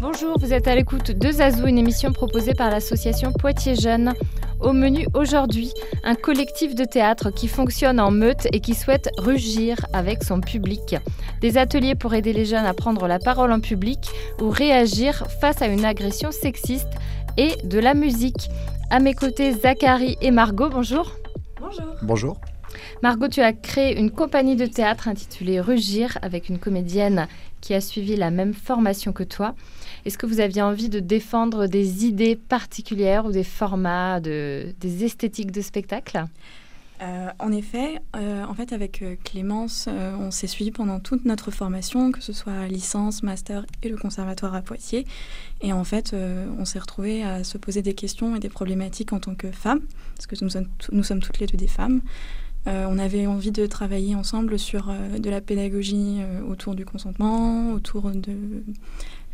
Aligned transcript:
Bonjour, 0.00 0.38
vous 0.38 0.52
êtes 0.52 0.68
à 0.68 0.74
l'écoute 0.74 1.12
de 1.12 1.30
Zazou, 1.30 1.66
une 1.66 1.78
émission 1.78 2.12
proposée 2.12 2.54
par 2.54 2.70
l'association 2.70 3.32
Poitiers 3.32 3.76
Jeunes. 3.76 4.12
Au 4.62 4.72
menu 4.72 5.06
aujourd'hui, 5.14 5.72
un 6.04 6.14
collectif 6.14 6.76
de 6.76 6.84
théâtre 6.84 7.30
qui 7.30 7.48
fonctionne 7.48 7.98
en 7.98 8.12
meute 8.12 8.46
et 8.52 8.60
qui 8.60 8.74
souhaite 8.74 9.10
rugir 9.18 9.76
avec 9.92 10.22
son 10.22 10.40
public. 10.40 10.96
Des 11.40 11.58
ateliers 11.58 11.96
pour 11.96 12.14
aider 12.14 12.32
les 12.32 12.44
jeunes 12.44 12.64
à 12.64 12.72
prendre 12.72 13.08
la 13.08 13.18
parole 13.18 13.50
en 13.50 13.58
public 13.58 13.98
ou 14.40 14.50
réagir 14.50 15.26
face 15.40 15.62
à 15.62 15.66
une 15.66 15.84
agression 15.84 16.30
sexiste 16.30 16.92
et 17.36 17.56
de 17.64 17.80
la 17.80 17.94
musique. 17.94 18.50
À 18.90 19.00
mes 19.00 19.14
côtés, 19.14 19.52
Zachary 19.52 20.16
et 20.20 20.30
Margot, 20.30 20.70
bonjour. 20.70 21.10
Bonjour. 21.60 21.96
Bonjour. 22.02 22.40
Margot, 23.02 23.26
tu 23.26 23.40
as 23.40 23.52
créé 23.52 23.98
une 23.98 24.12
compagnie 24.12 24.54
de 24.54 24.66
théâtre 24.66 25.08
intitulée 25.08 25.60
Rugir 25.60 26.18
avec 26.22 26.48
une 26.48 26.60
comédienne 26.60 27.26
qui 27.60 27.74
a 27.74 27.80
suivi 27.80 28.14
la 28.14 28.30
même 28.30 28.54
formation 28.54 29.12
que 29.12 29.24
toi. 29.24 29.54
Est-ce 30.04 30.18
que 30.18 30.26
vous 30.26 30.40
aviez 30.40 30.62
envie 30.62 30.88
de 30.88 31.00
défendre 31.00 31.66
des 31.66 32.06
idées 32.06 32.36
particulières 32.36 33.24
ou 33.24 33.32
des 33.32 33.44
formats, 33.44 34.20
de, 34.20 34.74
des 34.80 35.04
esthétiques 35.04 35.52
de 35.52 35.60
spectacle? 35.60 36.26
Euh, 37.02 37.30
en 37.40 37.50
effet, 37.50 38.00
euh, 38.14 38.44
en 38.44 38.54
fait, 38.54 38.72
avec 38.72 39.02
euh, 39.02 39.16
Clémence, 39.24 39.88
on 39.88 40.30
s'est 40.30 40.46
suivi 40.46 40.70
pendant 40.70 41.00
toute 41.00 41.24
notre 41.24 41.50
formation, 41.50 42.12
que 42.12 42.20
ce 42.20 42.32
soit 42.32 42.68
licence, 42.68 43.24
master 43.24 43.66
et 43.82 43.88
le 43.88 43.96
conservatoire 43.96 44.54
à 44.54 44.62
Poitiers. 44.62 45.06
Et 45.62 45.72
en 45.72 45.84
fait, 45.84 46.14
on 46.58 46.64
s'est 46.64 46.78
retrouvés 46.78 47.24
à 47.24 47.44
se 47.44 47.58
poser 47.58 47.82
des 47.82 47.94
questions 47.94 48.36
et 48.36 48.40
des 48.40 48.48
problématiques 48.48 49.12
en 49.12 49.20
tant 49.20 49.34
que 49.34 49.50
femmes, 49.50 49.80
parce 50.16 50.26
que 50.26 50.36
nous 50.92 51.02
sommes 51.02 51.20
toutes 51.20 51.38
les 51.38 51.46
deux 51.46 51.58
des 51.58 51.68
femmes. 51.68 52.00
On 52.66 52.98
avait 52.98 53.26
envie 53.26 53.50
de 53.50 53.66
travailler 53.66 54.14
ensemble 54.14 54.58
sur 54.58 54.92
de 55.18 55.30
la 55.30 55.40
pédagogie 55.40 56.20
autour 56.48 56.74
du 56.74 56.84
consentement, 56.84 57.72
autour 57.72 58.10
de 58.10 58.62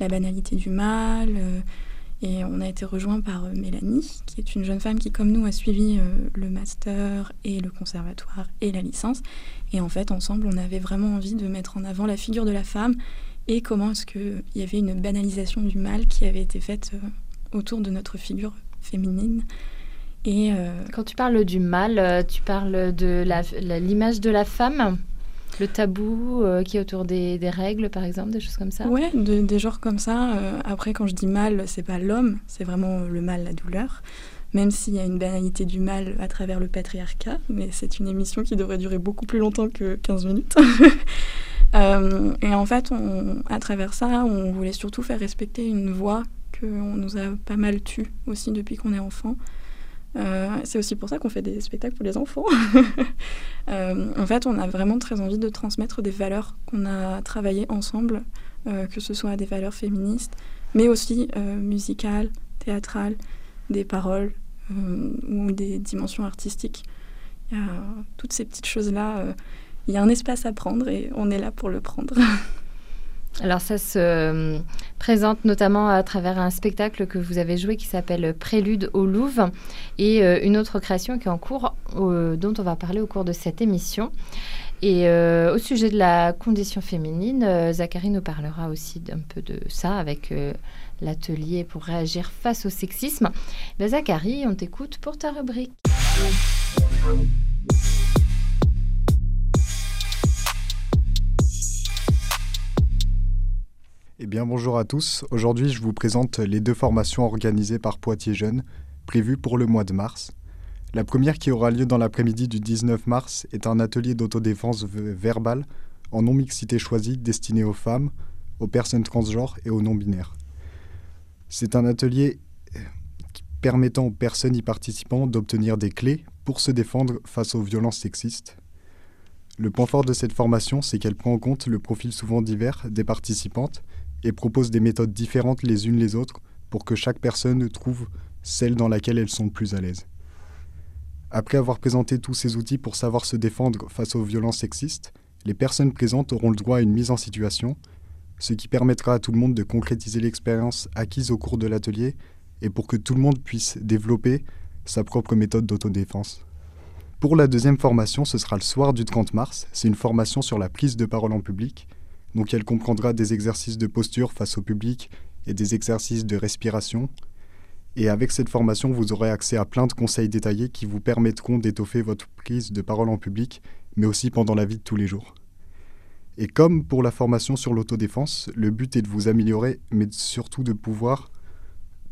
la 0.00 0.08
banalité 0.08 0.56
du 0.56 0.70
mal. 0.70 1.30
Euh, 1.36 1.60
et 2.20 2.44
on 2.44 2.60
a 2.60 2.68
été 2.68 2.84
rejoint 2.84 3.20
par 3.20 3.44
euh, 3.44 3.52
Mélanie, 3.54 4.22
qui 4.26 4.40
est 4.40 4.54
une 4.54 4.64
jeune 4.64 4.80
femme 4.80 4.98
qui, 4.98 5.12
comme 5.12 5.30
nous, 5.30 5.46
a 5.46 5.52
suivi 5.52 5.98
euh, 5.98 6.28
le 6.34 6.50
master 6.50 7.32
et 7.44 7.60
le 7.60 7.70
conservatoire 7.70 8.48
et 8.60 8.72
la 8.72 8.82
licence. 8.82 9.22
Et 9.72 9.80
en 9.80 9.88
fait, 9.88 10.10
ensemble, 10.10 10.48
on 10.52 10.56
avait 10.56 10.80
vraiment 10.80 11.14
envie 11.14 11.34
de 11.34 11.46
mettre 11.46 11.76
en 11.76 11.84
avant 11.84 12.06
la 12.06 12.16
figure 12.16 12.44
de 12.44 12.50
la 12.50 12.64
femme 12.64 12.96
et 13.46 13.60
comment 13.62 13.92
est-ce 13.92 14.04
qu'il 14.04 14.42
y 14.56 14.62
avait 14.62 14.78
une 14.78 15.00
banalisation 15.00 15.62
du 15.62 15.78
mal 15.78 16.06
qui 16.06 16.26
avait 16.26 16.42
été 16.42 16.60
faite 16.60 16.92
autour 17.52 17.80
de 17.80 17.90
notre 17.90 18.18
figure 18.18 18.52
féminine. 18.82 19.44
Et 20.24 20.52
Quand 20.92 21.04
tu 21.04 21.16
parles 21.16 21.44
du 21.44 21.58
mal, 21.58 22.24
tu 22.26 22.42
parles 22.42 22.94
de 22.94 23.24
l'image 23.78 24.20
de 24.20 24.30
la 24.30 24.44
femme 24.44 24.98
le 25.60 25.66
tabou 25.66 26.42
euh, 26.42 26.62
qui 26.62 26.76
est 26.76 26.80
autour 26.80 27.04
des, 27.04 27.38
règles, 27.50 27.90
par 27.90 28.04
exemple, 28.04 28.30
des 28.30 28.40
choses 28.40 28.56
comme 28.56 28.70
ça? 28.70 28.86
Ouais, 28.86 29.10
des 29.14 29.58
genres 29.58 29.80
comme 29.80 29.98
ça. 29.98 30.34
Euh, 30.34 30.60
après, 30.64 30.92
quand 30.92 31.06
je 31.06 31.14
dis 31.14 31.26
mal, 31.26 31.64
c'est 31.66 31.82
pas 31.82 31.98
l'homme, 31.98 32.38
c'est 32.46 32.64
vraiment 32.64 33.00
le 33.00 33.20
mal, 33.20 33.44
la 33.44 33.52
douleur. 33.52 34.02
Même 34.54 34.70
s'il 34.70 34.94
y 34.94 34.98
a 34.98 35.04
une 35.04 35.18
banalité 35.18 35.64
du 35.64 35.78
mal 35.78 36.14
à 36.20 36.28
travers 36.28 36.58
le 36.58 36.68
patriarcat, 36.68 37.38
mais 37.48 37.68
c'est 37.70 37.98
une 37.98 38.08
émission 38.08 38.42
qui 38.42 38.56
devrait 38.56 38.78
durer 38.78 38.98
beaucoup 38.98 39.26
plus 39.26 39.38
longtemps 39.38 39.68
que 39.68 39.96
15 39.96 40.26
minutes. 40.26 40.56
Euh, 41.74 42.32
et 42.40 42.54
en 42.54 42.64
fait, 42.64 42.90
à 43.50 43.58
travers 43.58 43.92
ça, 43.92 44.24
on 44.24 44.52
voulait 44.52 44.72
surtout 44.72 45.02
faire 45.02 45.20
respecter 45.20 45.68
une 45.68 45.90
voix 45.90 46.22
qu'on 46.58 46.94
nous 46.94 47.18
a 47.18 47.36
pas 47.44 47.58
mal 47.58 47.82
tue 47.82 48.10
aussi 48.26 48.52
depuis 48.52 48.76
qu'on 48.76 48.94
est 48.94 48.98
enfant. 48.98 49.36
Euh, 50.18 50.58
c'est 50.64 50.78
aussi 50.78 50.96
pour 50.96 51.08
ça 51.08 51.18
qu'on 51.18 51.28
fait 51.28 51.42
des 51.42 51.60
spectacles 51.60 51.94
pour 51.94 52.04
les 52.04 52.16
enfants. 52.16 52.44
Euh, 53.70 54.14
en 54.16 54.26
fait, 54.26 54.46
on 54.46 54.58
a 54.58 54.66
vraiment 54.66 54.98
très 54.98 55.20
envie 55.20 55.36
de 55.36 55.50
transmettre 55.50 56.00
des 56.00 56.10
valeurs 56.10 56.56
qu'on 56.64 56.86
a 56.86 57.20
travaillées 57.20 57.66
ensemble, 57.68 58.22
euh, 58.66 58.86
que 58.86 58.98
ce 58.98 59.12
soit 59.12 59.36
des 59.36 59.44
valeurs 59.44 59.74
féministes, 59.74 60.32
mais 60.72 60.88
aussi 60.88 61.28
musicales, 61.58 62.30
théâtrales, 62.60 63.14
des 63.68 63.84
paroles 63.84 64.32
ou 64.70 65.52
des 65.52 65.78
dimensions 65.78 66.24
artistiques. 66.24 66.84
Il 67.52 67.58
y 67.58 67.60
a 67.60 67.66
toutes 68.16 68.32
ces 68.32 68.46
petites 68.46 68.64
choses-là. 68.64 69.34
il 69.86 69.92
y 69.92 69.98
a 69.98 70.02
un 70.02 70.08
espace 70.08 70.46
à 70.46 70.52
prendre 70.54 70.88
et 70.88 71.10
on 71.14 71.30
est 71.30 71.38
là 71.38 71.50
pour 71.50 71.68
le 71.68 71.82
prendre. 71.82 72.14
Alors 73.40 73.60
ça 73.60 73.78
se 73.78 73.98
euh, 73.98 74.58
présente 74.98 75.44
notamment 75.44 75.88
à 75.88 76.02
travers 76.02 76.38
un 76.38 76.50
spectacle 76.50 77.06
que 77.06 77.18
vous 77.18 77.38
avez 77.38 77.56
joué 77.56 77.76
qui 77.76 77.86
s'appelle 77.86 78.34
Prélude 78.34 78.90
au 78.94 79.06
Louvre 79.06 79.50
et 79.96 80.24
euh, 80.24 80.40
une 80.42 80.56
autre 80.56 80.80
création 80.80 81.18
qui 81.18 81.28
est 81.28 81.30
en 81.30 81.38
cours 81.38 81.74
dont 81.94 82.54
on 82.58 82.62
va 82.62 82.74
parler 82.74 83.00
au 83.00 83.06
cours 83.06 83.24
de 83.24 83.32
cette 83.32 83.60
émission. 83.60 84.10
Et 84.82 85.08
euh, 85.08 85.54
au 85.54 85.58
sujet 85.58 85.88
de 85.88 85.96
la 85.96 86.32
condition 86.32 86.80
féminine, 86.80 87.72
Zachary 87.72 88.10
nous 88.10 88.20
parlera 88.20 88.68
aussi 88.68 89.00
d'un 89.00 89.18
peu 89.18 89.42
de 89.42 89.60
ça 89.68 89.96
avec 89.98 90.32
l'atelier 91.00 91.64
pour 91.64 91.82
réagir 91.82 92.30
face 92.30 92.66
au 92.66 92.70
sexisme. 92.70 93.30
Ben, 93.78 93.88
Zachary, 93.88 94.44
on 94.46 94.54
t'écoute 94.54 94.98
pour 94.98 95.16
ta 95.16 95.30
rubrique. 95.30 95.72
Eh 104.20 104.26
bien 104.26 104.44
bonjour 104.44 104.78
à 104.78 104.84
tous. 104.84 105.24
Aujourd'hui 105.30 105.68
je 105.68 105.80
vous 105.80 105.92
présente 105.92 106.40
les 106.40 106.58
deux 106.58 106.74
formations 106.74 107.24
organisées 107.24 107.78
par 107.78 107.98
Poitiers 107.98 108.34
Jeunes, 108.34 108.64
prévues 109.06 109.36
pour 109.36 109.56
le 109.56 109.66
mois 109.66 109.84
de 109.84 109.92
mars. 109.92 110.32
La 110.92 111.04
première 111.04 111.38
qui 111.38 111.52
aura 111.52 111.70
lieu 111.70 111.86
dans 111.86 111.98
l'après-midi 111.98 112.48
du 112.48 112.58
19 112.58 113.06
mars 113.06 113.46
est 113.52 113.68
un 113.68 113.78
atelier 113.78 114.16
d'autodéfense 114.16 114.84
verbale 114.84 115.66
en 116.10 116.22
non-mixité 116.22 116.80
choisie 116.80 117.16
destiné 117.16 117.62
aux 117.62 117.72
femmes, 117.72 118.10
aux 118.58 118.66
personnes 118.66 119.04
transgenres 119.04 119.56
et 119.64 119.70
aux 119.70 119.82
non-binaires. 119.82 120.34
C'est 121.48 121.76
un 121.76 121.84
atelier 121.84 122.40
euh, 122.74 122.80
permettant 123.60 124.06
aux 124.06 124.10
personnes 124.10 124.56
y 124.56 124.62
participant 124.62 125.28
d'obtenir 125.28 125.78
des 125.78 125.90
clés 125.90 126.24
pour 126.44 126.58
se 126.58 126.72
défendre 126.72 127.20
face 127.24 127.54
aux 127.54 127.62
violences 127.62 127.98
sexistes. 127.98 128.56
Le 129.58 129.70
point 129.70 129.86
fort 129.86 130.04
de 130.04 130.12
cette 130.12 130.32
formation, 130.32 130.82
c'est 130.82 130.98
qu'elle 130.98 131.16
prend 131.16 131.32
en 131.32 131.38
compte 131.38 131.68
le 131.68 131.78
profil 131.78 132.12
souvent 132.12 132.42
divers 132.42 132.84
des 132.90 133.04
participantes 133.04 133.84
et 134.24 134.32
propose 134.32 134.70
des 134.70 134.80
méthodes 134.80 135.12
différentes 135.12 135.62
les 135.62 135.86
unes 135.86 135.98
les 135.98 136.14
autres 136.14 136.40
pour 136.70 136.84
que 136.84 136.94
chaque 136.94 137.18
personne 137.18 137.68
trouve 137.68 138.08
celle 138.42 138.74
dans 138.74 138.88
laquelle 138.88 139.18
elles 139.18 139.28
sont 139.28 139.44
le 139.44 139.50
plus 139.50 139.74
à 139.74 139.80
l'aise. 139.80 140.06
Après 141.30 141.58
avoir 141.58 141.78
présenté 141.78 142.18
tous 142.18 142.34
ces 142.34 142.56
outils 142.56 142.78
pour 142.78 142.96
savoir 142.96 143.24
se 143.24 143.36
défendre 143.36 143.90
face 143.90 144.14
aux 144.14 144.24
violences 144.24 144.58
sexistes, 144.58 145.12
les 145.44 145.54
personnes 145.54 145.92
présentes 145.92 146.32
auront 146.32 146.50
le 146.50 146.56
droit 146.56 146.78
à 146.78 146.80
une 146.80 146.92
mise 146.92 147.10
en 147.10 147.16
situation, 147.16 147.76
ce 148.38 148.54
qui 148.54 148.68
permettra 148.68 149.14
à 149.14 149.18
tout 149.18 149.32
le 149.32 149.38
monde 149.38 149.54
de 149.54 149.62
concrétiser 149.62 150.20
l'expérience 150.20 150.88
acquise 150.94 151.30
au 151.30 151.38
cours 151.38 151.58
de 151.58 151.66
l'atelier 151.66 152.16
et 152.62 152.70
pour 152.70 152.86
que 152.86 152.96
tout 152.96 153.14
le 153.14 153.20
monde 153.20 153.42
puisse 153.42 153.78
développer 153.78 154.44
sa 154.84 155.04
propre 155.04 155.34
méthode 155.34 155.66
d'autodéfense. 155.66 156.44
Pour 157.20 157.36
la 157.36 157.46
deuxième 157.46 157.78
formation, 157.78 158.24
ce 158.24 158.38
sera 158.38 158.56
le 158.56 158.62
soir 158.62 158.92
du 158.92 159.04
30 159.04 159.34
mars. 159.34 159.66
C'est 159.72 159.88
une 159.88 159.94
formation 159.94 160.40
sur 160.40 160.58
la 160.58 160.68
prise 160.68 160.96
de 160.96 161.04
parole 161.04 161.32
en 161.32 161.40
public 161.40 161.88
donc 162.34 162.52
elle 162.54 162.64
comprendra 162.64 163.12
des 163.12 163.32
exercices 163.32 163.78
de 163.78 163.86
posture 163.86 164.32
face 164.32 164.58
au 164.58 164.62
public 164.62 165.10
et 165.46 165.54
des 165.54 165.74
exercices 165.74 166.26
de 166.26 166.36
respiration. 166.36 167.08
Et 167.96 168.08
avec 168.08 168.30
cette 168.30 168.48
formation, 168.48 168.90
vous 168.90 169.12
aurez 169.12 169.30
accès 169.30 169.56
à 169.56 169.64
plein 169.64 169.86
de 169.86 169.92
conseils 169.92 170.28
détaillés 170.28 170.68
qui 170.68 170.86
vous 170.86 171.00
permettront 171.00 171.58
d'étoffer 171.58 172.02
votre 172.02 172.28
prise 172.28 172.70
de 172.70 172.82
parole 172.82 173.08
en 173.08 173.18
public, 173.18 173.62
mais 173.96 174.06
aussi 174.06 174.30
pendant 174.30 174.54
la 174.54 174.64
vie 174.64 174.76
de 174.76 174.82
tous 174.82 174.96
les 174.96 175.06
jours. 175.06 175.34
Et 176.36 176.46
comme 176.46 176.84
pour 176.84 177.02
la 177.02 177.10
formation 177.10 177.56
sur 177.56 177.74
l'autodéfense, 177.74 178.48
le 178.54 178.70
but 178.70 178.94
est 178.94 179.02
de 179.02 179.08
vous 179.08 179.26
améliorer, 179.26 179.80
mais 179.90 180.06
surtout 180.10 180.62
de 180.62 180.72
pouvoir 180.72 181.32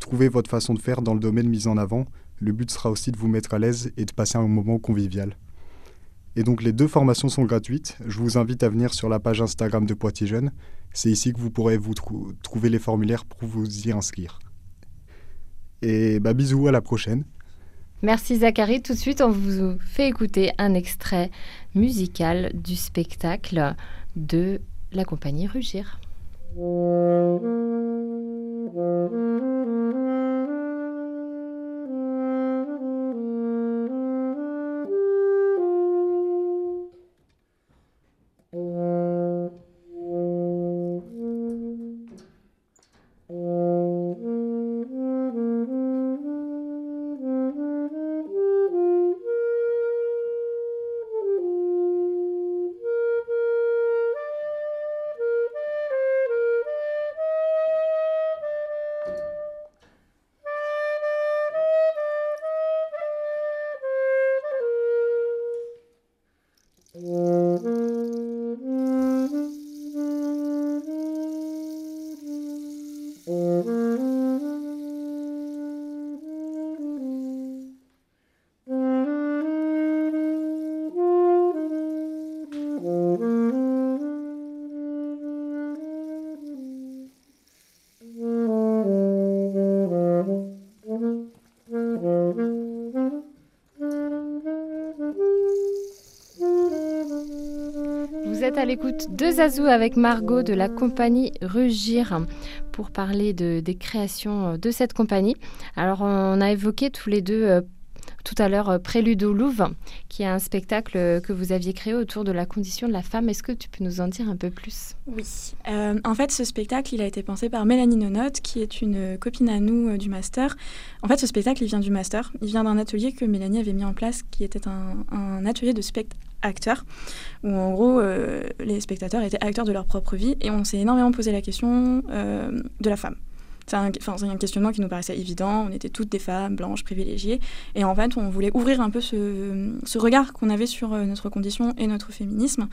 trouver 0.00 0.28
votre 0.28 0.50
façon 0.50 0.74
de 0.74 0.80
faire 0.80 1.02
dans 1.02 1.14
le 1.14 1.20
domaine 1.20 1.48
mis 1.48 1.68
en 1.68 1.76
avant. 1.76 2.06
Le 2.40 2.52
but 2.52 2.70
sera 2.70 2.90
aussi 2.90 3.12
de 3.12 3.16
vous 3.16 3.28
mettre 3.28 3.54
à 3.54 3.60
l'aise 3.60 3.92
et 3.96 4.04
de 4.04 4.12
passer 4.12 4.36
un 4.36 4.48
moment 4.48 4.78
convivial. 4.78 5.36
Et 6.36 6.42
donc 6.42 6.62
les 6.62 6.72
deux 6.72 6.86
formations 6.86 7.28
sont 7.28 7.44
gratuites. 7.44 7.96
Je 8.06 8.18
vous 8.18 8.36
invite 8.36 8.62
à 8.62 8.68
venir 8.68 8.92
sur 8.92 9.08
la 9.08 9.18
page 9.18 9.40
Instagram 9.40 9.86
de 9.86 9.94
Poitiers 9.94 10.26
Jeunes. 10.26 10.52
C'est 10.92 11.10
ici 11.10 11.32
que 11.32 11.40
vous 11.40 11.50
pourrez 11.50 11.78
trouver 12.42 12.68
les 12.68 12.78
formulaires 12.78 13.24
pour 13.24 13.48
vous 13.48 13.66
y 13.86 13.90
inscrire. 13.90 14.38
Et 15.82 16.20
bah, 16.20 16.34
bisous, 16.34 16.68
à 16.68 16.72
la 16.72 16.82
prochaine. 16.82 17.24
Merci 18.02 18.36
Zachary. 18.36 18.82
Tout 18.82 18.92
de 18.92 18.98
suite, 18.98 19.22
on 19.22 19.30
vous 19.30 19.78
fait 19.80 20.08
écouter 20.08 20.52
un 20.58 20.74
extrait 20.74 21.30
musical 21.74 22.52
du 22.54 22.76
spectacle 22.76 23.74
de 24.16 24.60
la 24.92 25.04
compagnie 25.04 25.46
Rugir. 25.46 26.00
À 98.56 98.64
l'écoute 98.64 99.14
de 99.14 99.30
Zazou 99.30 99.64
avec 99.66 99.96
Margot 99.96 100.42
de 100.42 100.54
la 100.54 100.68
compagnie 100.68 101.32
Rugir 101.42 102.20
pour 102.72 102.90
parler 102.90 103.34
de, 103.34 103.60
des 103.60 103.74
créations 103.74 104.56
de 104.56 104.70
cette 104.70 104.94
compagnie. 104.94 105.36
Alors, 105.76 106.00
on 106.00 106.40
a 106.40 106.50
évoqué 106.50 106.90
tous 106.90 107.10
les 107.10 107.20
deux 107.20 107.44
euh, 107.44 107.60
tout 108.24 108.34
à 108.38 108.48
l'heure 108.48 108.70
euh, 108.70 108.78
Prélude 108.78 109.24
au 109.24 109.34
Louvre, 109.34 109.72
qui 110.08 110.22
est 110.22 110.26
un 110.26 110.38
spectacle 110.38 111.20
que 111.20 111.32
vous 111.34 111.52
aviez 111.52 111.74
créé 111.74 111.92
autour 111.92 112.24
de 112.24 112.32
la 112.32 112.46
condition 112.46 112.88
de 112.88 112.92
la 112.94 113.02
femme. 113.02 113.28
Est-ce 113.28 113.42
que 113.42 113.52
tu 113.52 113.68
peux 113.68 113.84
nous 113.84 114.00
en 114.00 114.08
dire 114.08 114.30
un 114.30 114.36
peu 114.36 114.50
plus? 114.50 114.94
Oui. 115.06 115.24
Euh, 115.68 115.98
en 116.04 116.14
fait, 116.14 116.30
ce 116.30 116.44
spectacle, 116.44 116.94
il 116.94 117.02
a 117.02 117.06
été 117.06 117.22
pensé 117.22 117.50
par 117.50 117.66
Mélanie 117.66 117.96
Nonotte, 117.96 118.40
qui 118.40 118.62
est 118.62 118.80
une 118.80 119.18
copine 119.18 119.50
à 119.50 119.60
nous 119.60 119.98
du 119.98 120.08
master. 120.08 120.56
En 121.02 121.08
fait, 121.08 121.18
ce 121.18 121.26
spectacle, 121.26 121.62
il 121.62 121.66
vient 121.66 121.80
du 121.80 121.90
master. 121.90 122.32
Il 122.40 122.48
vient 122.48 122.64
d'un 122.64 122.78
atelier 122.78 123.12
que 123.12 123.26
Mélanie 123.26 123.58
avait 123.58 123.74
mis 123.74 123.84
en 123.84 123.92
place, 123.92 124.22
qui 124.30 124.44
était 124.44 124.66
un, 124.66 125.44
atelier 125.44 125.74
de 125.74 125.82
spectacle 125.82 126.25
acteurs, 126.46 126.84
où 127.42 127.50
en 127.50 127.72
gros 127.72 128.00
les 128.60 128.80
spectateurs 128.80 129.22
étaient 129.22 129.42
acteurs 129.44 129.64
de 129.64 129.72
leur 129.72 129.84
propre 129.84 130.16
vie 130.16 130.36
et 130.40 130.50
on 130.50 130.64
s'est 130.64 130.78
énormément 130.78 131.12
posé 131.12 131.32
la 131.32 131.42
question 131.42 132.02
de 132.08 132.88
la 132.90 132.96
femme. 132.96 133.16
C'est 133.66 133.76
un, 133.76 133.86
un, 133.86 134.36
questionnement 134.36 134.70
qui 134.70 134.80
nous 134.80 134.88
paraissait 134.88 135.18
évident. 135.18 135.66
On 135.68 135.72
était 135.72 135.88
toutes 135.88 136.08
des 136.08 136.20
femmes 136.20 136.54
blanches, 136.54 136.84
privilégiées. 136.84 137.40
Et 137.74 137.82
en 137.82 137.94
fait, 137.96 138.16
on 138.16 138.28
voulait 138.28 138.52
ouvrir 138.54 138.80
un 138.80 138.90
peu 138.90 139.00
ce, 139.00 139.98
regard 139.98 140.32
qu'on 140.32 140.50
avait 140.50 140.66
sur 140.66 140.92
euh, 140.92 141.04
notre 141.04 141.28
condition 141.30 141.74
et 141.76 141.88
notre 141.88 142.12
féminisme. 142.12 142.68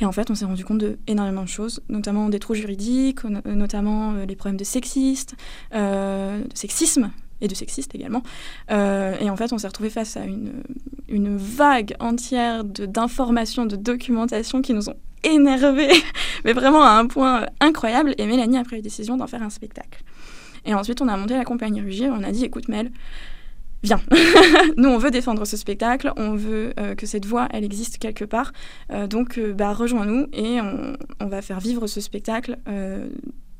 Et 0.00 0.04
en 0.04 0.12
fait, 0.12 0.30
on 0.30 0.36
s'est 0.36 0.44
rendu 0.44 0.64
compte 0.64 0.78
de 0.78 0.98
énormément 1.08 1.42
de 1.42 1.48
choses, 1.48 1.82
notamment 1.88 2.28
des 2.28 2.38
trous 2.38 2.54
juridiques, 2.54 3.24
notamment 3.24 4.12
euh, 4.12 4.24
les 4.24 4.36
problèmes 4.36 4.56
de 4.56 4.64
sexiste, 4.64 5.34
euh, 5.74 6.38
de 6.38 6.56
sexisme 6.56 7.10
et 7.40 7.48
de 7.48 7.54
sexiste 7.54 7.94
également. 7.94 8.22
et 8.70 9.30
en 9.30 9.36
fait, 9.36 9.52
on 9.52 9.58
s'est 9.58 9.66
retrouvé 9.66 9.90
face 9.90 10.16
à 10.16 10.24
une, 10.24 11.36
vague 11.36 11.94
entière 12.00 12.64
d'informations, 12.64 13.66
de, 13.66 13.76
de 13.76 13.82
documentation 13.82 14.62
qui 14.62 14.72
nous 14.72 14.88
ont 14.88 14.96
énervés, 15.26 15.92
mais 16.44 16.52
vraiment 16.52 16.82
à 16.82 16.90
un 16.90 17.06
point 17.06 17.46
incroyable. 17.60 18.14
Et 18.18 18.26
Mélanie 18.26 18.58
a 18.58 18.64
pris 18.64 18.76
la 18.76 18.82
décision 18.82 19.16
d'en 19.16 19.26
faire 19.26 19.42
un 19.42 19.50
spectacle. 19.50 20.02
Et 20.64 20.74
ensuite, 20.74 21.00
on 21.00 21.08
a 21.08 21.16
monté 21.16 21.34
la 21.34 21.44
compagnie 21.44 21.80
Rugir. 21.80 22.12
On 22.16 22.22
a 22.22 22.32
dit, 22.32 22.44
écoute, 22.44 22.68
Mel, 22.68 22.90
viens. 23.82 24.00
Nous, 24.76 24.88
on 24.88 24.98
veut 24.98 25.10
défendre 25.10 25.44
ce 25.44 25.56
spectacle, 25.56 26.12
on 26.16 26.34
veut 26.34 26.72
euh, 26.78 26.94
que 26.94 27.06
cette 27.06 27.24
voix, 27.24 27.48
elle 27.52 27.64
existe 27.64 27.98
quelque 27.98 28.24
part. 28.24 28.52
Euh, 28.90 29.06
donc, 29.06 29.38
euh, 29.38 29.52
bah, 29.52 29.72
rejoins-nous 29.72 30.26
et 30.32 30.60
on, 30.60 31.26
va 31.26 31.42
faire 31.42 31.60
vivre 31.60 31.86
ce 31.86 32.00
spectacle 32.00 32.58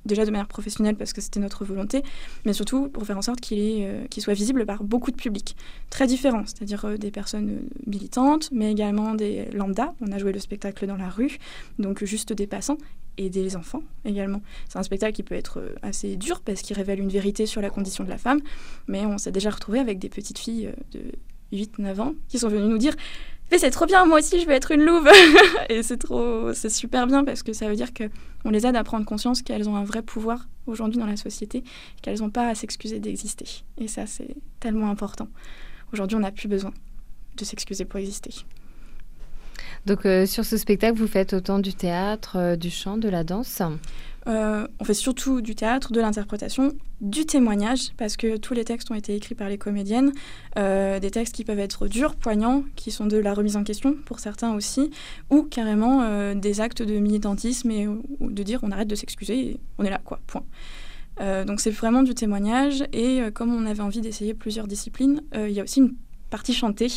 déjà 0.06 0.24
de 0.24 0.30
manière 0.30 0.48
professionnelle 0.48 0.96
parce 0.96 1.12
que 1.12 1.20
c'était 1.20 1.40
notre 1.40 1.64
volonté, 1.64 2.02
mais 2.44 2.52
surtout 2.52 2.88
pour 2.88 3.04
faire 3.04 3.18
en 3.18 3.22
sorte 3.22 3.40
qu'il 3.40 3.58
euh, 3.84 4.04
soit 4.18 4.34
visible 4.34 4.64
par 4.64 4.82
beaucoup 4.82 5.10
de 5.10 5.16
publics 5.16 5.56
très 5.90 6.06
différents, 6.06 6.44
c'est-à-dire 6.46 6.84
euh, 6.84 6.96
des 6.96 7.10
personnes 7.10 7.50
euh, 7.50 7.68
militantes, 7.86 8.48
mais 8.52 8.70
également 8.70 9.14
des 9.14 9.46
lambda. 9.52 9.94
On 10.00 10.12
a 10.12 10.18
joué 10.18 10.32
le 10.32 10.40
spectacle 10.40 10.86
dans 10.86 10.96
la 10.96 11.08
rue, 11.08 11.38
donc 11.78 12.04
juste 12.04 12.32
des 12.32 12.46
passants 12.46 12.78
et 13.18 13.30
des 13.30 13.56
enfants 13.56 13.82
également. 14.04 14.42
C'est 14.68 14.78
un 14.78 14.82
spectacle 14.82 15.14
qui 15.14 15.22
peut 15.22 15.34
être 15.34 15.62
assez 15.82 16.16
dur 16.16 16.40
parce 16.40 16.62
qu'il 16.62 16.76
révèle 16.76 17.00
une 17.00 17.08
vérité 17.08 17.46
sur 17.46 17.62
la 17.62 17.70
condition 17.70 18.04
de 18.04 18.10
la 18.10 18.18
femme, 18.18 18.40
mais 18.88 19.06
on 19.06 19.18
s'est 19.18 19.32
déjà 19.32 19.50
retrouvé 19.50 19.78
avec 19.78 19.98
des 19.98 20.10
petites 20.10 20.38
filles 20.38 20.70
de 20.92 21.00
8-9 21.52 22.00
ans 22.00 22.14
qui 22.28 22.38
sont 22.38 22.48
venues 22.48 22.68
nous 22.68 22.78
dire 22.78 22.94
mais 23.50 23.58
c'est 23.58 23.70
trop 23.70 23.86
bien, 23.86 24.04
moi 24.06 24.18
aussi 24.18 24.40
je 24.40 24.46
veux 24.46 24.52
être 24.52 24.72
une 24.72 24.84
louve. 24.84 25.08
et 25.68 25.82
c'est 25.82 25.98
trop, 25.98 26.52
c'est 26.52 26.70
super 26.70 27.06
bien 27.06 27.24
parce 27.24 27.42
que 27.42 27.52
ça 27.52 27.68
veut 27.68 27.76
dire 27.76 27.92
que 27.92 28.04
on 28.44 28.50
les 28.50 28.66
aide 28.66 28.76
à 28.76 28.84
prendre 28.84 29.04
conscience 29.04 29.42
qu'elles 29.42 29.68
ont 29.68 29.76
un 29.76 29.84
vrai 29.84 30.02
pouvoir 30.02 30.48
aujourd'hui 30.66 30.98
dans 30.98 31.06
la 31.06 31.16
société, 31.16 31.64
qu'elles 32.02 32.20
n'ont 32.20 32.30
pas 32.30 32.48
à 32.48 32.54
s'excuser 32.54 32.98
d'exister. 32.98 33.64
Et 33.78 33.88
ça, 33.88 34.06
c'est 34.06 34.36
tellement 34.60 34.90
important. 34.90 35.28
Aujourd'hui, 35.92 36.16
on 36.16 36.20
n'a 36.20 36.32
plus 36.32 36.48
besoin 36.48 36.72
de 37.36 37.44
s'excuser 37.44 37.84
pour 37.84 38.00
exister. 38.00 38.30
Donc 39.86 40.04
euh, 40.04 40.26
sur 40.26 40.44
ce 40.44 40.56
spectacle, 40.56 40.98
vous 40.98 41.06
faites 41.06 41.32
autant 41.32 41.60
du 41.60 41.72
théâtre, 41.72 42.36
euh, 42.36 42.56
du 42.56 42.70
chant, 42.70 42.98
de 42.98 43.08
la 43.08 43.24
danse 43.24 43.62
euh, 44.28 44.66
on 44.80 44.84
fait 44.84 44.92
surtout 44.92 45.40
du 45.40 45.54
théâtre, 45.54 45.92
de 45.92 46.00
l'interprétation, 46.00 46.72
du 47.00 47.26
témoignage, 47.26 47.90
parce 47.96 48.16
que 48.16 48.36
tous 48.38 48.54
les 48.54 48.64
textes 48.64 48.90
ont 48.90 48.96
été 48.96 49.14
écrits 49.14 49.36
par 49.36 49.48
les 49.48 49.56
comédiennes, 49.56 50.10
des 50.56 51.10
textes 51.12 51.32
qui 51.32 51.44
peuvent 51.44 51.60
être 51.60 51.86
durs, 51.86 52.16
poignants, 52.16 52.64
qui 52.74 52.90
sont 52.90 53.06
de 53.06 53.18
la 53.18 53.34
remise 53.34 53.56
en 53.56 53.62
question 53.62 53.94
pour 54.04 54.18
certains 54.18 54.52
aussi, 54.52 54.90
ou 55.30 55.44
carrément 55.44 56.34
des 56.34 56.60
actes 56.60 56.82
de 56.82 56.98
militantisme 56.98 57.70
et 57.70 57.86
de 58.20 58.42
dire 58.42 58.58
on 58.64 58.72
arrête 58.72 58.88
de 58.88 58.96
s'excuser 58.96 59.60
on 59.78 59.84
est 59.84 59.90
là, 59.90 60.00
quoi, 60.04 60.18
point. 60.26 60.42
donc 61.44 61.60
c'est 61.60 61.70
vraiment 61.70 62.02
du 62.02 62.14
témoignage 62.14 62.82
et 62.92 63.20
comme 63.32 63.54
on 63.54 63.64
avait 63.64 63.82
envie 63.82 64.00
d'essayer 64.00 64.34
plusieurs 64.34 64.66
disciplines, 64.66 65.22
il 65.36 65.52
y 65.52 65.60
a 65.60 65.62
aussi 65.62 65.78
une 65.78 65.94
partie 66.30 66.54
chantée. 66.54 66.92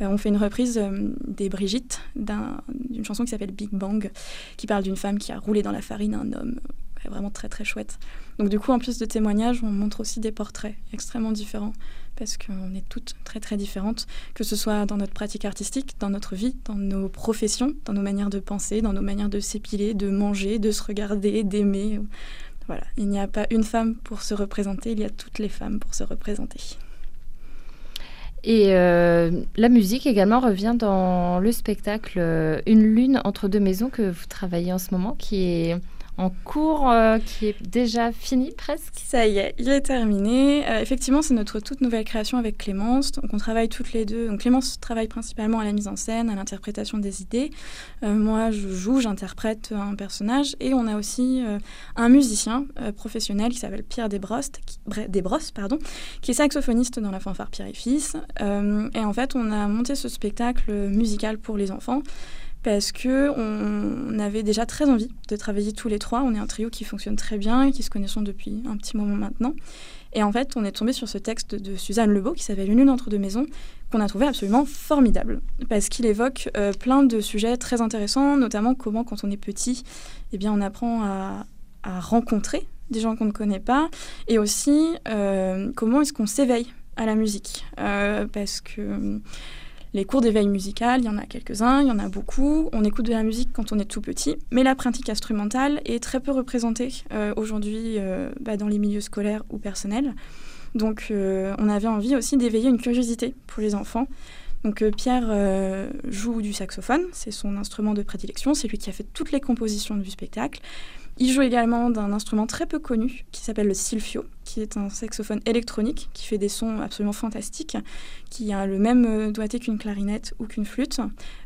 on 0.00 0.18
fait 0.18 0.28
une 0.28 0.36
reprise 0.36 0.80
des 1.26 1.48
Brigitte, 1.48 2.00
d'une 2.16 3.04
chanson 3.04 3.24
qui 3.24 3.30
s'appelle 3.30 3.52
Big 3.52 3.70
Bang, 3.72 4.10
qui 4.56 4.66
parle 4.66 4.82
d'une 4.82 4.96
femme 4.96 5.18
qui 5.18 5.32
a 5.32 5.38
roulé 5.38 5.62
dans 5.62 5.72
la 5.72 5.82
farine 5.82 6.14
un 6.14 6.32
homme. 6.32 6.60
vraiment 7.08 7.30
très 7.30 7.48
très 7.48 7.64
chouette. 7.64 7.98
Donc 8.38 8.48
du 8.48 8.58
coup, 8.58 8.72
en 8.72 8.78
plus 8.78 8.98
de 8.98 9.04
témoignages, 9.04 9.62
on 9.62 9.70
montre 9.70 10.00
aussi 10.00 10.20
des 10.20 10.32
portraits 10.32 10.74
extrêmement 10.92 11.32
différents, 11.32 11.72
parce 12.16 12.36
qu'on 12.36 12.74
est 12.74 12.88
toutes 12.88 13.14
très 13.24 13.40
très 13.40 13.56
différentes, 13.56 14.06
que 14.34 14.44
ce 14.44 14.56
soit 14.56 14.86
dans 14.86 14.96
notre 14.96 15.12
pratique 15.12 15.44
artistique, 15.44 15.96
dans 16.00 16.10
notre 16.10 16.34
vie, 16.34 16.56
dans 16.64 16.76
nos 16.76 17.08
professions, 17.08 17.74
dans 17.84 17.92
nos 17.92 18.02
manières 18.02 18.30
de 18.30 18.38
penser, 18.38 18.82
dans 18.82 18.92
nos 18.92 19.02
manières 19.02 19.28
de 19.28 19.40
s'épiler, 19.40 19.94
de 19.94 20.10
manger, 20.10 20.58
de 20.58 20.70
se 20.70 20.82
regarder, 20.82 21.44
d'aimer. 21.44 22.00
Voilà, 22.66 22.84
il 22.96 23.08
n'y 23.08 23.18
a 23.18 23.28
pas 23.28 23.46
une 23.50 23.64
femme 23.64 23.96
pour 23.96 24.22
se 24.22 24.32
représenter, 24.32 24.92
il 24.92 25.00
y 25.00 25.04
a 25.04 25.10
toutes 25.10 25.38
les 25.38 25.50
femmes 25.50 25.78
pour 25.78 25.94
se 25.94 26.04
représenter. 26.04 26.78
Et 28.46 28.74
euh, 28.74 29.30
la 29.56 29.70
musique 29.70 30.06
également 30.06 30.38
revient 30.38 30.74
dans 30.78 31.40
le 31.40 31.50
spectacle 31.50 32.18
euh, 32.18 32.60
Une 32.66 32.82
lune 32.82 33.20
entre 33.24 33.48
deux 33.48 33.60
maisons 33.60 33.88
que 33.88 34.02
vous 34.02 34.26
travaillez 34.28 34.70
en 34.72 34.78
ce 34.78 34.92
moment, 34.92 35.16
qui 35.18 35.44
est 35.44 35.76
en 36.16 36.30
cours 36.30 36.90
euh, 36.90 37.18
qui 37.18 37.46
est 37.46 37.62
déjà 37.62 38.12
fini 38.12 38.52
presque 38.52 38.94
Ça 38.94 39.26
y 39.26 39.38
est, 39.38 39.54
il 39.58 39.68
est 39.68 39.80
terminé. 39.80 40.64
Euh, 40.68 40.80
effectivement, 40.80 41.22
c'est 41.22 41.34
notre 41.34 41.58
toute 41.58 41.80
nouvelle 41.80 42.04
création 42.04 42.38
avec 42.38 42.58
Clémence. 42.58 43.12
Donc, 43.12 43.32
on 43.32 43.36
travaille 43.36 43.68
toutes 43.68 43.92
les 43.92 44.04
deux. 44.04 44.28
Donc, 44.28 44.40
Clémence 44.40 44.78
travaille 44.78 45.08
principalement 45.08 45.58
à 45.58 45.64
la 45.64 45.72
mise 45.72 45.88
en 45.88 45.96
scène, 45.96 46.30
à 46.30 46.36
l'interprétation 46.36 46.98
des 46.98 47.22
idées. 47.22 47.50
Euh, 48.04 48.14
moi, 48.14 48.52
je 48.52 48.68
joue, 48.68 49.00
j'interprète 49.00 49.72
un 49.72 49.96
personnage. 49.96 50.54
Et 50.60 50.72
on 50.72 50.86
a 50.86 50.96
aussi 50.96 51.42
un 51.96 52.08
musicien 52.08 52.66
professionnel 52.96 53.52
qui 53.52 53.58
s'appelle 53.58 53.82
Pierre 53.82 54.08
Desbrosses, 54.08 54.50
qui, 54.64 54.78
Desbrosses, 55.08 55.50
pardon, 55.50 55.78
qui 56.22 56.30
est 56.30 56.34
saxophoniste 56.34 57.00
dans 57.00 57.10
la 57.10 57.20
fanfare 57.20 57.50
Pierre 57.50 57.68
et 57.68 57.74
Fils. 57.74 58.16
et 58.40 59.04
en 59.04 59.12
fait, 59.12 59.34
on 59.34 59.50
a 59.50 59.66
monté 59.66 59.94
ce 59.94 60.08
spectacle 60.08 60.72
musical 60.72 61.38
pour 61.38 61.56
les 61.56 61.70
enfants 61.70 62.02
parce 62.64 62.90
que 62.92 63.30
on 63.36 64.18
avait 64.18 64.42
déjà 64.42 64.66
très 64.66 64.88
envie 64.88 65.10
de 65.28 65.36
travailler 65.36 65.72
tous 65.72 65.88
les 65.88 65.98
trois. 65.98 66.22
On 66.22 66.34
est 66.34 66.38
un 66.38 66.46
trio 66.46 66.70
qui 66.70 66.82
fonctionne 66.82 67.14
très 67.14 67.38
bien, 67.38 67.70
qui 67.70 67.82
se 67.82 67.90
connaissons 67.90 68.22
depuis 68.22 68.62
un 68.68 68.76
petit 68.76 68.96
moment 68.96 69.14
maintenant. 69.14 69.54
Et 70.14 70.22
en 70.22 70.32
fait, 70.32 70.56
on 70.56 70.64
est 70.64 70.72
tombé 70.72 70.92
sur 70.92 71.08
ce 71.08 71.18
texte 71.18 71.54
de 71.54 71.76
Suzanne 71.76 72.10
Lebeau 72.10 72.32
qui 72.32 72.42
s'appelle 72.42 72.70
Une 72.70 72.78
lune 72.78 72.90
entre 72.90 73.10
deux 73.10 73.18
maisons, 73.18 73.46
qu'on 73.92 74.00
a 74.00 74.08
trouvé 74.08 74.26
absolument 74.26 74.64
formidable, 74.64 75.40
parce 75.68 75.88
qu'il 75.88 76.06
évoque 76.06 76.48
euh, 76.56 76.72
plein 76.72 77.02
de 77.02 77.20
sujets 77.20 77.56
très 77.56 77.80
intéressants, 77.80 78.36
notamment 78.36 78.74
comment, 78.74 79.04
quand 79.04 79.24
on 79.24 79.30
est 79.30 79.36
petit, 79.36 79.84
eh 80.32 80.38
bien, 80.38 80.52
on 80.52 80.60
apprend 80.60 81.04
à, 81.04 81.46
rencontrer 82.00 82.66
des 82.88 83.00
gens 83.00 83.14
qu'on 83.14 83.26
ne 83.26 83.32
connaît 83.32 83.60
pas, 83.60 83.90
et 84.26 84.38
aussi 84.38 84.96
euh, 85.08 85.70
comment 85.76 86.00
est-ce 86.00 86.14
qu'on 86.14 86.26
s'éveille 86.26 86.66
à 86.96 87.04
la 87.04 87.14
musique, 87.14 87.66
euh, 87.78 88.26
parce 88.32 88.62
que 88.62 89.20
les 89.94 90.04
cours 90.04 90.20
d'éveil 90.20 90.48
musical, 90.48 91.00
il 91.00 91.06
y 91.06 91.08
en 91.08 91.16
a 91.16 91.24
quelques-uns, 91.24 91.80
il 91.80 91.86
y 91.86 91.90
en 91.92 92.00
a 92.00 92.08
beaucoup. 92.08 92.68
On 92.72 92.82
écoute 92.82 93.06
de 93.06 93.12
la 93.12 93.22
musique 93.22 93.50
quand 93.52 93.72
on 93.72 93.78
est 93.78 93.84
tout 93.84 94.00
petit, 94.00 94.36
mais 94.50 94.64
la 94.64 94.74
pratique 94.74 95.08
instrumentale 95.08 95.80
est 95.84 96.02
très 96.02 96.18
peu 96.18 96.32
représentée 96.32 96.92
euh, 97.12 97.32
aujourd'hui 97.36 97.94
euh, 97.98 98.28
bah, 98.40 98.56
dans 98.56 98.66
les 98.66 98.80
milieux 98.80 99.00
scolaires 99.00 99.44
ou 99.50 99.58
personnels. 99.58 100.14
Donc 100.74 101.06
euh, 101.10 101.54
on 101.58 101.68
avait 101.68 101.86
envie 101.86 102.16
aussi 102.16 102.36
d'éveiller 102.36 102.68
une 102.68 102.80
curiosité 102.80 103.34
pour 103.46 103.62
les 103.62 103.76
enfants. 103.76 104.08
Donc 104.64 104.82
Pierre 104.96 105.30
joue 106.08 106.40
du 106.40 106.54
saxophone, 106.54 107.02
c'est 107.12 107.30
son 107.30 107.58
instrument 107.58 107.92
de 107.92 108.02
prédilection, 108.02 108.54
c'est 108.54 108.66
lui 108.66 108.78
qui 108.78 108.88
a 108.88 108.94
fait 108.94 109.06
toutes 109.12 109.30
les 109.30 109.40
compositions 109.40 109.94
du 109.94 110.10
spectacle. 110.10 110.62
Il 111.16 111.30
joue 111.30 111.42
également 111.42 111.90
d'un 111.90 112.12
instrument 112.12 112.46
très 112.46 112.66
peu 112.66 112.80
connu 112.80 113.24
qui 113.30 113.40
s'appelle 113.40 113.68
le 113.68 113.74
silfio, 113.74 114.24
qui 114.44 114.60
est 114.60 114.76
un 114.76 114.88
saxophone 114.88 115.40
électronique 115.46 116.10
qui 116.12 116.26
fait 116.26 116.38
des 116.38 116.48
sons 116.48 116.80
absolument 116.80 117.12
fantastiques, 117.12 117.76
qui 118.30 118.52
a 118.52 118.66
le 118.66 118.80
même 118.80 119.04
euh, 119.06 119.30
doigté 119.30 119.60
qu'une 119.60 119.78
clarinette 119.78 120.34
ou 120.40 120.46
qu'une 120.46 120.64
flûte, 120.64 121.00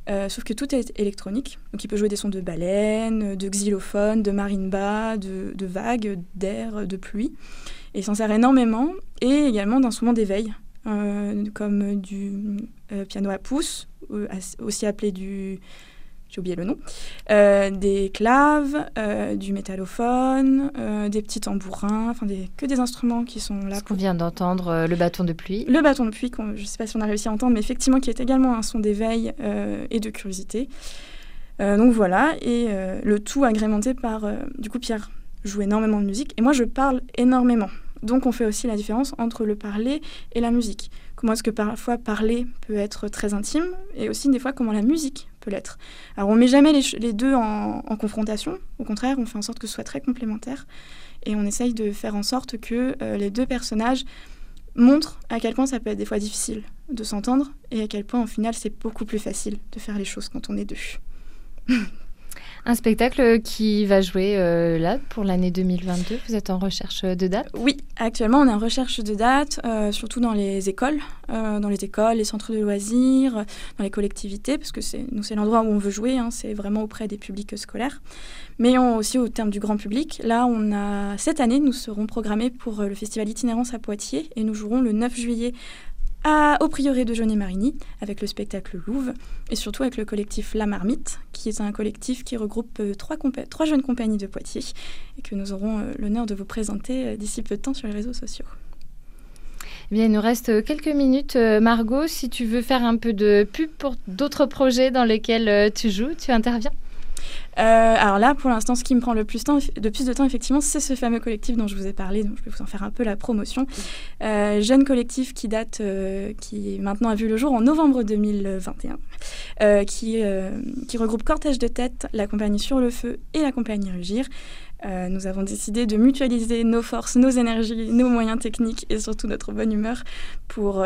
euh, 0.08 0.30
sauf 0.30 0.44
que 0.44 0.54
tout 0.54 0.74
est 0.74 0.98
électronique. 0.98 1.58
Donc 1.72 1.84
il 1.84 1.88
peut 1.88 1.98
jouer 1.98 2.08
des 2.08 2.16
sons 2.16 2.30
de 2.30 2.40
baleine, 2.40 3.34
de 3.34 3.48
xylophone, 3.48 4.22
de 4.22 4.30
marimba, 4.30 5.18
de, 5.18 5.52
de 5.54 5.66
vagues, 5.66 6.18
d'air, 6.34 6.86
de 6.86 6.96
pluie. 6.96 7.34
Et 7.92 7.98
il 7.98 8.04
s'en 8.04 8.14
sert 8.14 8.30
énormément, 8.30 8.92
et 9.20 9.44
également 9.44 9.80
d'instruments 9.80 10.14
d'éveil, 10.14 10.54
euh, 10.86 11.44
comme 11.52 12.00
du 12.00 12.32
piano 13.08 13.28
à 13.28 13.38
pouce, 13.38 13.86
aussi 14.58 14.86
appelé 14.86 15.12
du 15.12 15.60
j'ai 16.28 16.40
oublié 16.40 16.56
le 16.56 16.64
nom, 16.64 16.76
euh, 17.30 17.70
des 17.70 18.10
claves, 18.12 18.86
euh, 18.98 19.34
du 19.34 19.52
métallophone, 19.52 20.70
euh, 20.78 21.08
des 21.08 21.22
petits 21.22 21.40
tambourins, 21.40 22.10
enfin 22.10 22.26
des, 22.26 22.50
que 22.56 22.66
des 22.66 22.80
instruments 22.80 23.24
qui 23.24 23.40
sont 23.40 23.60
là. 23.60 23.76
Ce 23.76 23.82
qu'on 23.82 23.94
vient 23.94 24.14
d'entendre, 24.14 24.86
le 24.88 24.96
bâton 24.96 25.24
de 25.24 25.32
pluie. 25.32 25.64
Le 25.68 25.80
bâton 25.80 26.04
de 26.04 26.10
pluie, 26.10 26.30
je 26.54 26.60
ne 26.60 26.66
sais 26.66 26.78
pas 26.78 26.86
si 26.86 26.96
on 26.96 27.00
a 27.00 27.06
réussi 27.06 27.28
à 27.28 27.32
entendre, 27.32 27.54
mais 27.54 27.60
effectivement 27.60 28.00
qui 28.00 28.10
est 28.10 28.20
également 28.20 28.56
un 28.56 28.62
son 28.62 28.78
d'éveil 28.78 29.32
et 29.90 30.00
de 30.00 30.10
curiosité. 30.10 30.68
donc 31.58 31.92
voilà, 31.92 32.34
et 32.42 32.68
le 33.02 33.18
tout 33.18 33.44
agrémenté 33.44 33.94
par, 33.94 34.26
du 34.58 34.68
coup 34.70 34.78
Pierre 34.78 35.10
joue 35.44 35.62
énormément 35.62 36.00
de 36.00 36.06
musique, 36.06 36.34
et 36.36 36.42
moi 36.42 36.52
je 36.52 36.64
parle 36.64 37.00
énormément. 37.16 37.70
Donc 38.02 38.26
on 38.26 38.32
fait 38.32 38.44
aussi 38.44 38.66
la 38.66 38.76
différence 38.76 39.14
entre 39.18 39.44
le 39.44 39.56
parler 39.56 40.02
et 40.32 40.40
la 40.40 40.50
musique. 40.50 40.90
Comment 41.16 41.32
est-ce 41.32 41.42
que 41.42 41.50
parfois 41.50 41.98
parler 41.98 42.46
peut 42.66 42.76
être 42.76 43.08
très 43.08 43.34
intime 43.34 43.66
et 43.96 44.08
aussi 44.08 44.28
des 44.28 44.38
fois 44.38 44.52
comment 44.52 44.72
la 44.72 44.82
musique 44.82 45.28
l'être. 45.48 45.78
Alors 46.16 46.28
on 46.28 46.34
met 46.34 46.48
jamais 46.48 46.72
les, 46.72 47.12
deux 47.12 47.34
en, 47.34 47.82
confrontation, 47.96 48.58
au 48.78 48.84
contraire 48.84 49.16
on 49.18 49.26
fait 49.26 49.38
en 49.38 49.42
sorte 49.42 49.58
que 49.58 49.66
ce 49.66 49.74
soit 49.74 49.84
très 49.84 50.00
complémentaire 50.00 50.66
et 51.26 51.34
on 51.34 51.44
essaye 51.44 51.74
de 51.74 51.90
faire 51.92 52.14
en 52.14 52.22
sorte 52.22 52.58
que 52.58 52.96
euh, 53.02 53.16
les 53.16 53.30
deux 53.30 53.46
personnages 53.46 54.04
montrent 54.74 55.18
à 55.28 55.40
quel 55.40 55.54
point 55.54 55.66
ça 55.66 55.80
peut 55.80 55.90
être 55.90 55.98
des 55.98 56.04
fois 56.04 56.18
difficile 56.18 56.62
de 56.90 57.04
s'entendre 57.04 57.52
et 57.70 57.82
à 57.82 57.88
quel 57.88 58.04
point 58.04 58.22
au 58.22 58.26
final 58.26 58.54
c'est 58.54 58.76
beaucoup 58.78 59.04
plus 59.04 59.18
facile 59.18 59.58
de 59.72 59.80
faire 59.80 59.98
les 59.98 60.04
choses 60.04 60.28
quand 60.28 60.48
on 60.50 60.56
est 60.56 60.64
deux. 60.64 60.76
Un 62.64 62.74
spectacle 62.74 63.40
qui 63.40 63.86
va 63.86 64.00
jouer 64.00 64.36
euh, 64.36 64.78
là 64.78 64.98
pour 65.08 65.24
l'année 65.24 65.50
2022. 65.50 66.18
Vous 66.28 66.34
êtes 66.34 66.50
en 66.50 66.58
recherche 66.58 67.02
de 67.02 67.26
date? 67.26 67.48
Oui, 67.54 67.76
actuellement 67.96 68.40
on 68.40 68.46
est 68.46 68.52
en 68.52 68.58
recherche 68.58 69.00
de 69.00 69.14
date, 69.14 69.60
euh, 69.64 69.92
surtout 69.92 70.20
dans 70.20 70.32
les 70.32 70.68
écoles, 70.68 70.98
euh, 71.30 71.60
dans 71.60 71.68
les 71.68 71.84
écoles, 71.84 72.16
les 72.16 72.24
centres 72.24 72.52
de 72.52 72.58
loisirs, 72.58 73.44
dans 73.78 73.84
les 73.84 73.90
collectivités, 73.90 74.58
parce 74.58 74.72
que 74.72 74.80
c'est 74.80 75.04
nous 75.12 75.22
c'est 75.22 75.34
l'endroit 75.34 75.62
où 75.62 75.68
on 75.68 75.78
veut 75.78 75.90
jouer. 75.90 76.18
Hein, 76.18 76.30
c'est 76.30 76.54
vraiment 76.54 76.82
auprès 76.82 77.08
des 77.08 77.18
publics 77.18 77.56
scolaires, 77.56 78.02
mais 78.58 78.76
aussi 78.78 79.18
au 79.18 79.28
terme 79.28 79.50
du 79.50 79.60
grand 79.60 79.76
public. 79.76 80.20
Là, 80.24 80.46
on 80.46 80.72
a 80.72 81.16
cette 81.16 81.40
année, 81.40 81.60
nous 81.60 81.72
serons 81.72 82.06
programmés 82.06 82.50
pour 82.50 82.82
le 82.82 82.94
festival 82.94 83.28
Itinérance 83.28 83.74
à 83.74 83.78
Poitiers 83.78 84.28
et 84.36 84.44
nous 84.44 84.54
jouerons 84.54 84.80
le 84.80 84.92
9 84.92 85.14
juillet 85.14 85.52
au 86.60 86.68
prieuré 86.68 87.04
de 87.04 87.14
Jeunet 87.14 87.36
Marigny 87.36 87.74
avec 88.00 88.20
le 88.20 88.26
spectacle 88.26 88.80
Louvre 88.86 89.12
et 89.50 89.56
surtout 89.56 89.82
avec 89.82 89.96
le 89.96 90.04
collectif 90.04 90.54
La 90.54 90.66
Marmite, 90.66 91.20
qui 91.32 91.48
est 91.48 91.60
un 91.60 91.72
collectif 91.72 92.24
qui 92.24 92.36
regroupe 92.36 92.78
euh, 92.80 92.94
trois, 92.94 93.16
trois, 93.48 93.66
jeunes 93.66 93.82
compagnies 93.82 94.16
de 94.16 94.26
Poitiers 94.26 94.64
et 95.18 95.22
que 95.22 95.34
nous 95.34 95.52
aurons 95.52 95.78
euh, 95.78 95.92
l'honneur 95.98 96.26
de 96.26 96.34
vous 96.34 96.44
présenter 96.44 97.06
euh, 97.06 97.16
d'ici 97.16 97.42
peu 97.42 97.56
de 97.56 97.62
temps 97.62 97.74
sur 97.74 97.88
les 97.88 97.94
réseaux 97.94 98.12
sociaux. 98.12 98.46
Eh 99.90 99.94
bien, 99.94 100.04
il 100.04 100.12
nous 100.12 100.20
reste 100.20 100.64
quelques 100.64 100.88
minutes. 100.88 101.36
Margot, 101.36 102.06
si 102.06 102.28
tu 102.28 102.44
veux 102.44 102.60
faire 102.60 102.84
un 102.84 102.96
peu 102.96 103.14
de 103.14 103.46
pub 103.50 103.70
pour 103.70 103.94
d'autres 104.06 104.44
projets 104.44 104.90
dans 104.90 105.04
lesquels 105.04 105.72
tu 105.72 105.88
joues, 105.88 106.14
tu 106.14 106.30
interviens 106.30 106.72
euh, 107.58 107.96
alors 107.98 108.18
là, 108.18 108.34
pour 108.34 108.50
l'instant, 108.50 108.74
ce 108.74 108.84
qui 108.84 108.94
me 108.94 109.00
prend 109.00 109.14
le 109.14 109.24
plus, 109.24 109.44
de 109.44 110.12
temps, 110.12 110.24
effectivement, 110.24 110.60
c'est 110.60 110.80
ce 110.80 110.94
fameux 110.94 111.20
collectif 111.20 111.56
dont 111.56 111.66
je 111.66 111.74
vous 111.74 111.86
ai 111.86 111.92
parlé, 111.92 112.22
donc 112.22 112.36
je 112.38 112.44
vais 112.44 112.50
vous 112.50 112.62
en 112.62 112.66
faire 112.66 112.82
un 112.82 112.90
peu 112.90 113.02
la 113.02 113.16
promotion. 113.16 113.66
Euh, 114.22 114.60
jeune 114.60 114.84
collectif 114.84 115.34
qui 115.34 115.48
date, 115.48 115.78
euh, 115.80 116.32
qui 116.40 116.78
maintenant 116.80 117.08
a 117.08 117.14
vu 117.14 117.28
le 117.28 117.36
jour 117.36 117.52
en 117.52 117.60
novembre 117.60 118.02
2021, 118.02 118.98
qui, 119.84 120.22
qui 120.88 120.98
regroupe 120.98 121.22
Cortège 121.24 121.58
de 121.58 121.68
tête, 121.68 122.06
la 122.12 122.26
compagnie 122.26 122.60
Sur 122.60 122.78
le 122.78 122.90
Feu 122.90 123.18
et 123.34 123.40
la 123.40 123.52
compagnie 123.52 123.90
Rugir. 123.90 124.26
nous 124.84 125.26
avons 125.26 125.42
décidé 125.42 125.86
de 125.86 125.96
mutualiser 125.96 126.62
nos 126.64 126.82
forces, 126.82 127.16
nos 127.16 127.30
énergies, 127.30 127.90
nos 127.90 128.08
moyens 128.08 128.38
techniques 128.38 128.86
et 128.88 128.98
surtout 128.98 129.26
notre 129.26 129.52
bonne 129.52 129.72
humeur 129.72 130.04
pour, 130.46 130.84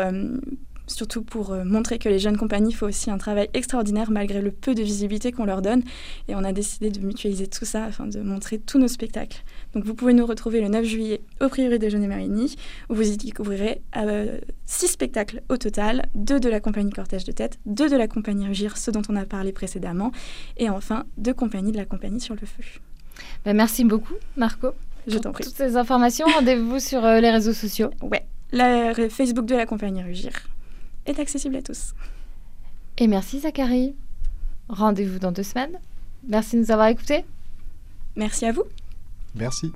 surtout 0.93 1.23
pour 1.23 1.51
euh, 1.51 1.63
montrer 1.63 1.99
que 1.99 2.09
les 2.09 2.19
jeunes 2.19 2.37
compagnies 2.37 2.73
font 2.73 2.87
aussi 2.87 3.11
un 3.11 3.17
travail 3.17 3.49
extraordinaire 3.53 4.11
malgré 4.11 4.41
le 4.41 4.51
peu 4.51 4.75
de 4.75 4.81
visibilité 4.81 5.31
qu'on 5.31 5.45
leur 5.45 5.61
donne. 5.61 5.83
Et 6.27 6.35
on 6.35 6.43
a 6.43 6.53
décidé 6.53 6.89
de 6.89 6.99
mutualiser 6.99 7.47
tout 7.47 7.65
ça 7.65 7.85
afin 7.85 8.07
de 8.07 8.19
montrer 8.21 8.59
tous 8.59 8.79
nos 8.79 8.87
spectacles. 8.87 9.43
Donc 9.73 9.85
vous 9.85 9.93
pouvez 9.93 10.13
nous 10.13 10.25
retrouver 10.25 10.61
le 10.61 10.67
9 10.69 10.85
juillet 10.85 11.21
au 11.41 11.49
Prieuré 11.49 11.79
de 11.79 11.89
Jeunet 11.89 12.07
Marigny, 12.07 12.55
où 12.89 12.95
vous 12.95 13.09
y 13.11 13.17
découvrirez 13.17 13.81
euh, 13.97 14.39
six 14.65 14.87
spectacles 14.87 15.41
au 15.49 15.57
total, 15.57 16.05
deux 16.15 16.39
de 16.39 16.49
la 16.49 16.59
compagnie 16.59 16.91
Cortège 16.91 17.25
de 17.25 17.31
Tête, 17.31 17.59
deux 17.65 17.89
de 17.89 17.95
la 17.95 18.07
compagnie 18.07 18.47
Rugir, 18.47 18.77
ceux 18.77 18.91
dont 18.91 19.01
on 19.09 19.15
a 19.15 19.25
parlé 19.25 19.51
précédemment, 19.51 20.11
et 20.57 20.69
enfin 20.69 21.05
deux 21.17 21.33
compagnies 21.33 21.71
de 21.71 21.77
la 21.77 21.85
compagnie 21.85 22.19
Sur 22.19 22.35
le 22.35 22.41
Feu. 22.45 22.63
Ben, 23.45 23.55
merci 23.55 23.83
beaucoup, 23.83 24.15
Marco. 24.37 24.69
Je 25.07 25.17
t'en 25.17 25.31
prie. 25.31 25.43
Toutes 25.43 25.55
ces 25.55 25.75
informations, 25.75 26.25
rendez-vous 26.27 26.79
sur 26.79 27.03
euh, 27.03 27.19
les 27.19 27.29
réseaux 27.29 27.53
sociaux. 27.53 27.91
Ouais, 28.01 28.25
la 28.51 28.93
Facebook 29.09 29.45
de 29.45 29.55
la 29.55 29.65
compagnie 29.65 30.01
Rugir 30.01 30.31
est 31.05 31.19
accessible 31.19 31.55
à 31.55 31.61
tous. 31.61 31.93
Et 32.97 33.07
merci 33.07 33.39
Zachary. 33.39 33.95
Rendez-vous 34.69 35.19
dans 35.19 35.31
deux 35.31 35.43
semaines. 35.43 35.79
Merci 36.27 36.55
de 36.55 36.61
nous 36.61 36.71
avoir 36.71 36.87
écoutés. 36.87 37.25
Merci 38.15 38.45
à 38.45 38.51
vous. 38.51 38.63
Merci. 39.35 39.71